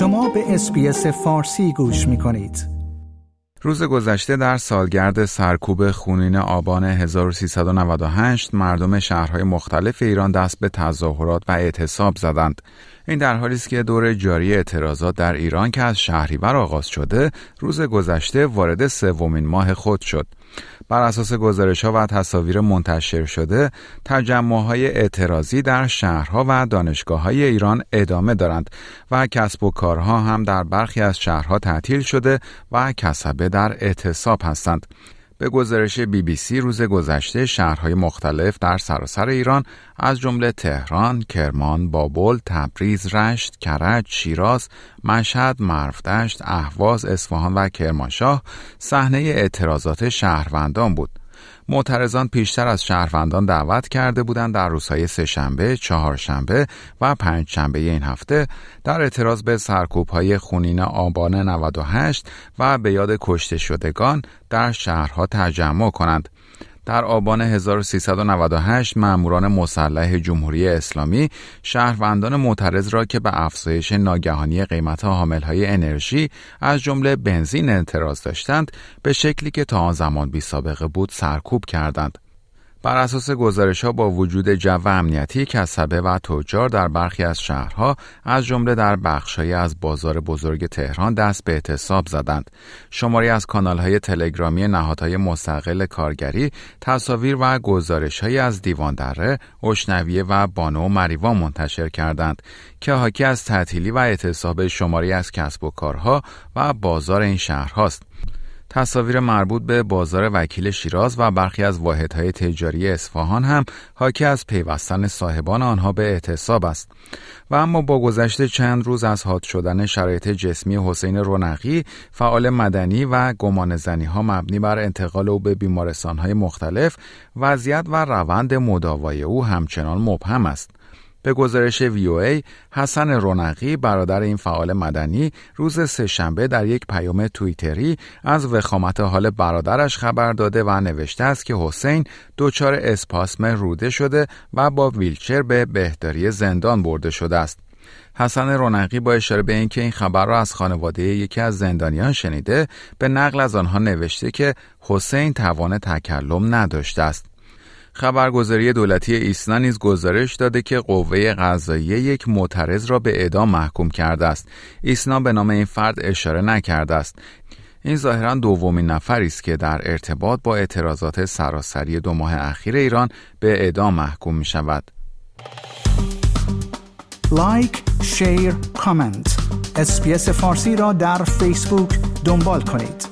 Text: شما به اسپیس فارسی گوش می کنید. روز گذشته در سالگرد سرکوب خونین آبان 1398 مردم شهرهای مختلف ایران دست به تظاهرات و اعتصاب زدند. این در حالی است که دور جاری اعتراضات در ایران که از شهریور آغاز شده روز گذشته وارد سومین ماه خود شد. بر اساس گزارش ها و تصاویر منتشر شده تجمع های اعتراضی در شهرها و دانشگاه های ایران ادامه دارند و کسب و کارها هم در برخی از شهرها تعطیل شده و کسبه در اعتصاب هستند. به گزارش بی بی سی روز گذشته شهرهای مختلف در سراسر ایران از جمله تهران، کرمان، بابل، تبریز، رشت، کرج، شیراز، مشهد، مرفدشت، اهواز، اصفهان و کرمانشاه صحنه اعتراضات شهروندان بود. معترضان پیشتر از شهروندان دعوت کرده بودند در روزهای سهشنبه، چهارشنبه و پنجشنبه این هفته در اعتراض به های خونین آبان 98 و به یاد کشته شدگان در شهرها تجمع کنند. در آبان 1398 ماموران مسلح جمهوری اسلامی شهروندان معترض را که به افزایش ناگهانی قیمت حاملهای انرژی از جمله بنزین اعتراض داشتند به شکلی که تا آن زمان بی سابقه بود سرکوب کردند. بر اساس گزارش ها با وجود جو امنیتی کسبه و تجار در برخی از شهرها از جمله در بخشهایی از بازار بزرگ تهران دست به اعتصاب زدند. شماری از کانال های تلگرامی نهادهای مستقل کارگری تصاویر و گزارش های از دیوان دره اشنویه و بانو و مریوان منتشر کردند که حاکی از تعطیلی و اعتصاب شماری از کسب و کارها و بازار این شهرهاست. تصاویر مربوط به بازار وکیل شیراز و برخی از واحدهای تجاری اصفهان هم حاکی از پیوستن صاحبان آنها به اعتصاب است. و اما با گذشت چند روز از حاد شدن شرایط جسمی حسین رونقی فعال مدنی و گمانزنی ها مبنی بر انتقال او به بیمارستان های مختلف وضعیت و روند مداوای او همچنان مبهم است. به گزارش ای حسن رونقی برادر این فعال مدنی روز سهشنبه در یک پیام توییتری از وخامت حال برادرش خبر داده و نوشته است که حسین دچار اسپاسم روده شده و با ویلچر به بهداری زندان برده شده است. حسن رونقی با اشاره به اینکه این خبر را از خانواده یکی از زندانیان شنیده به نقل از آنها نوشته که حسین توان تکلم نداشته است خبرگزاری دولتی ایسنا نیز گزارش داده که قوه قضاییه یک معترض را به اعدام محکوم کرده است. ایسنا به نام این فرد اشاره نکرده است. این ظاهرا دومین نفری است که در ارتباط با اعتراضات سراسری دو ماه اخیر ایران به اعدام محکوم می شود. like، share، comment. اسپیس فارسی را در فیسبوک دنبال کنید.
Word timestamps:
شما 0.00 0.28
به 0.28 0.54
اسپیس 0.54 1.06
فارسی 1.06 1.72
گوش 1.72 2.08
می 2.08 2.18
کنید. 2.18 2.66
روز 3.62 3.82
گذشته 3.82 4.36
در 4.36 4.56
سالگرد 4.56 5.24
سرکوب 5.24 5.90
خونین 5.90 6.36
آبان 6.36 6.84
1398 6.84 8.54
مردم 8.54 8.98
شهرهای 8.98 9.42
مختلف 9.42 10.02
ایران 10.02 10.32
دست 10.32 10.60
به 10.60 10.68
تظاهرات 10.68 11.42
و 11.48 11.52
اعتصاب 11.52 12.16
زدند. 12.16 12.62
این 13.10 13.18
در 13.18 13.36
حالی 13.36 13.54
است 13.54 13.68
که 13.68 13.82
دور 13.82 14.14
جاری 14.14 14.54
اعتراضات 14.54 15.16
در 15.16 15.32
ایران 15.32 15.70
که 15.70 15.82
از 15.82 15.98
شهریور 15.98 16.56
آغاز 16.56 16.86
شده 16.86 17.30
روز 17.60 17.80
گذشته 17.80 18.46
وارد 18.46 18.86
سومین 18.86 19.46
ماه 19.46 19.74
خود 19.74 20.00
شد. 20.00 20.26
بر 20.88 21.02
اساس 21.02 21.32
گزارش 21.32 21.84
ها 21.84 21.92
و 21.92 22.06
تصاویر 22.06 22.60
منتشر 22.60 23.24
شده 23.24 23.70
تجمع 24.04 24.62
های 24.62 24.86
اعتراضی 24.86 25.62
در 25.62 25.86
شهرها 25.86 26.44
و 26.48 26.66
دانشگاه 26.66 27.20
های 27.22 27.44
ایران 27.44 27.82
ادامه 27.92 28.34
دارند 28.34 28.70
و 29.10 29.26
کسب 29.26 29.64
و 29.64 29.70
کارها 29.70 30.20
هم 30.20 30.42
در 30.42 30.64
برخی 30.64 31.00
از 31.00 31.18
شهرها 31.18 31.58
تعطیل 31.58 32.00
شده 32.00 32.38
و 32.72 32.92
کسبه 32.92 33.48
در 33.48 33.72
اعتصاب 33.72 34.40
هستند. 34.44 34.86
به 35.40 35.48
گزارش 35.48 36.00
بی 36.00 36.22
بی 36.22 36.36
سی 36.36 36.60
روز 36.60 36.82
گذشته 36.82 37.46
شهرهای 37.46 37.94
مختلف 37.94 38.58
در 38.60 38.78
سراسر 38.78 39.28
ایران 39.28 39.62
از 39.96 40.20
جمله 40.20 40.52
تهران، 40.52 41.22
کرمان، 41.22 41.90
بابل، 41.90 42.38
تبریز، 42.46 43.14
رشت، 43.14 43.56
کرج، 43.60 44.04
شیراز، 44.08 44.68
مشهد، 45.04 45.62
مرفدشت، 45.62 46.42
اهواز، 46.44 47.04
اصفهان 47.04 47.54
و 47.54 47.68
کرمانشاه 47.68 48.42
صحنه 48.78 49.18
اعتراضات 49.18 50.08
شهروندان 50.08 50.94
بود. 50.94 51.19
معترضان 51.68 52.28
پیشتر 52.28 52.66
از 52.66 52.84
شهروندان 52.84 53.46
دعوت 53.46 53.88
کرده 53.88 54.22
بودند 54.22 54.54
در 54.54 54.68
روزهای 54.68 55.06
سهشنبه، 55.06 55.76
چهارشنبه 55.76 56.66
و 57.00 57.14
پنجشنبه 57.14 57.78
این 57.78 58.02
هفته 58.02 58.46
در 58.84 59.00
اعتراض 59.00 59.42
به 59.42 59.58
های 60.12 60.38
خونین 60.38 60.80
آبان 60.80 61.34
98 61.34 62.30
و 62.58 62.78
به 62.78 62.92
یاد 62.92 63.16
کشته 63.20 63.58
شدگان 63.58 64.22
در 64.50 64.72
شهرها 64.72 65.26
تجمع 65.26 65.90
کنند. 65.90 66.28
در 66.90 67.04
آبان 67.04 67.40
1398 67.40 68.96
ماموران 68.96 69.48
مسلح 69.48 70.18
جمهوری 70.18 70.68
اسلامی 70.68 71.28
شهروندان 71.62 72.36
معترض 72.36 72.88
را 72.88 73.04
که 73.04 73.20
به 73.20 73.30
افزایش 73.42 73.92
ناگهانی 73.92 74.64
قیمت 74.64 75.04
حاملهای 75.04 75.66
انرژی 75.66 76.28
از 76.60 76.80
جمله 76.80 77.16
بنزین 77.16 77.68
اعتراض 77.68 78.22
داشتند 78.22 78.70
به 79.02 79.12
شکلی 79.12 79.50
که 79.50 79.64
تا 79.64 79.78
آن 79.78 79.92
زمان 79.92 80.30
بی 80.30 80.40
سابقه 80.40 80.86
بود 80.86 81.08
سرکوب 81.12 81.64
کردند. 81.64 82.18
بر 82.82 82.96
اساس 82.96 83.30
گزارش 83.30 83.84
ها 83.84 83.92
با 83.92 84.10
وجود 84.10 84.48
جو 84.48 84.88
امنیتی 84.88 85.44
کسبه 85.44 86.00
و 86.00 86.18
تجار 86.18 86.68
در 86.68 86.88
برخی 86.88 87.24
از 87.24 87.40
شهرها 87.40 87.96
از 88.24 88.46
جمله 88.46 88.74
در 88.74 88.96
بخشهایی 88.96 89.52
از 89.52 89.80
بازار 89.80 90.20
بزرگ 90.20 90.66
تهران 90.66 91.14
دست 91.14 91.44
به 91.44 91.52
اعتصاب 91.52 92.06
زدند. 92.08 92.50
شماری 92.90 93.28
از 93.28 93.46
کانال 93.46 93.78
های 93.78 93.98
تلگرامی 93.98 94.68
نهادهای 94.68 95.16
مستقل 95.16 95.86
کارگری 95.86 96.50
تصاویر 96.80 97.36
و 97.40 97.58
گزارش 97.58 98.20
های 98.20 98.38
از 98.38 98.62
دیوان 98.62 98.94
دره 98.94 99.38
اشنویه 99.62 100.22
و 100.22 100.46
بانو 100.46 100.84
و 100.84 100.88
مریوان 100.88 101.36
منتشر 101.36 101.88
کردند 101.88 102.42
که 102.80 102.92
حاکی 102.92 103.24
از 103.24 103.44
تعطیلی 103.44 103.90
و 103.90 103.98
اعتصاب 103.98 104.66
شماری 104.66 105.12
از 105.12 105.30
کسب 105.30 105.64
و 105.64 105.70
کارها 105.70 106.22
و 106.56 106.72
بازار 106.72 107.22
این 107.22 107.36
شهرهاست. 107.36 108.02
تصاویر 108.70 109.20
مربوط 109.20 109.62
به 109.62 109.82
بازار 109.82 110.30
وکیل 110.32 110.70
شیراز 110.70 111.14
و 111.18 111.30
برخی 111.30 111.64
از 111.64 111.78
واحدهای 111.78 112.32
تجاری 112.32 112.88
اصفهان 112.88 113.44
هم 113.44 113.64
حاکی 113.94 114.24
از 114.24 114.46
پیوستن 114.46 115.06
صاحبان 115.06 115.62
آنها 115.62 115.92
به 115.92 116.02
اعتصاب 116.02 116.64
است. 116.64 116.92
و 117.50 117.54
اما 117.54 117.82
با 117.82 118.00
گذشت 118.00 118.46
چند 118.46 118.86
روز 118.86 119.04
از 119.04 119.26
حاد 119.26 119.42
شدن 119.42 119.86
شرایط 119.86 120.28
جسمی 120.28 120.76
حسین 120.76 121.16
رونقی 121.16 121.84
فعال 122.10 122.50
مدنی 122.50 123.04
و 123.04 123.32
گمانزنی 123.32 124.04
ها 124.04 124.22
مبنی 124.22 124.58
بر 124.58 124.78
انتقال 124.78 125.28
او 125.28 125.40
به 125.40 125.54
بیمارستان 125.54 126.18
های 126.18 126.32
مختلف 126.32 126.96
وضعیت 127.36 127.84
و 127.88 128.04
روند 128.04 128.54
مداوای 128.54 129.22
او 129.22 129.44
همچنان 129.44 129.98
مبهم 129.98 130.46
است. 130.46 130.70
به 131.22 131.32
گزارش 131.32 131.82
ای 131.82 132.42
حسن 132.72 133.10
رونقی 133.10 133.76
برادر 133.76 134.20
این 134.20 134.36
فعال 134.36 134.72
مدنی 134.72 135.32
روز 135.56 135.90
سهشنبه 135.90 136.48
در 136.48 136.66
یک 136.66 136.86
پیام 136.88 137.28
توییتری 137.28 137.96
از 138.24 138.46
وخامت 138.46 139.00
حال 139.00 139.30
برادرش 139.30 139.98
خبر 139.98 140.32
داده 140.32 140.64
و 140.64 140.80
نوشته 140.80 141.24
است 141.24 141.46
که 141.46 141.54
حسین 141.54 142.04
دچار 142.38 142.74
اسپاسم 142.74 143.44
روده 143.44 143.90
شده 143.90 144.26
و 144.54 144.70
با 144.70 144.90
ویلچر 144.90 145.42
به 145.42 145.64
بهداری 145.64 146.30
زندان 146.30 146.82
برده 146.82 147.10
شده 147.10 147.36
است. 147.36 147.58
حسن 148.14 148.48
رونقی 148.48 149.00
با 149.00 149.12
اشاره 149.12 149.42
به 149.42 149.52
اینکه 149.52 149.80
این 149.80 149.90
خبر 149.90 150.26
را 150.26 150.40
از 150.40 150.54
خانواده 150.54 151.02
یکی 151.02 151.40
از 151.40 151.58
زندانیان 151.58 152.12
شنیده 152.12 152.68
به 152.98 153.08
نقل 153.08 153.40
از 153.40 153.54
آنها 153.54 153.78
نوشته 153.78 154.30
که 154.30 154.54
حسین 154.80 155.32
توان 155.32 155.78
تکلم 155.78 156.54
نداشته 156.54 157.02
است 157.02 157.29
خبرگزاری 157.92 158.72
دولتی 158.72 159.14
ایسنا 159.14 159.58
نیز 159.58 159.78
گزارش 159.78 160.36
داده 160.36 160.62
که 160.62 160.80
قوه 160.80 161.34
قضاییه 161.34 162.00
یک 162.00 162.28
معترض 162.28 162.86
را 162.86 162.98
به 162.98 163.20
اعدام 163.22 163.50
محکوم 163.50 163.90
کرده 163.90 164.26
است. 164.26 164.48
ایسنا 164.82 165.20
به 165.20 165.32
نام 165.32 165.50
این 165.50 165.64
فرد 165.64 165.94
اشاره 166.00 166.40
نکرده 166.40 166.94
است. 166.94 167.18
این 167.84 167.96
ظاهرا 167.96 168.34
دومین 168.34 168.86
نفری 168.86 169.26
است 169.26 169.44
که 169.44 169.56
در 169.56 169.80
ارتباط 169.84 170.40
با 170.44 170.56
اعتراضات 170.56 171.24
سراسری 171.24 172.00
دو 172.00 172.14
ماه 172.14 172.34
اخیر 172.34 172.76
ایران 172.76 173.08
به 173.40 173.62
اعدام 173.62 173.94
محکوم 173.94 174.34
می 174.34 174.44
شود. 174.44 174.90
like، 177.32 177.82
share، 178.02 178.54
comment. 178.78 179.36
اسپیس 179.76 180.28
فارسی 180.28 180.76
را 180.76 180.92
در 180.92 181.24
فیسبوک 181.24 181.98
دنبال 182.24 182.62
کنید. 182.62 183.09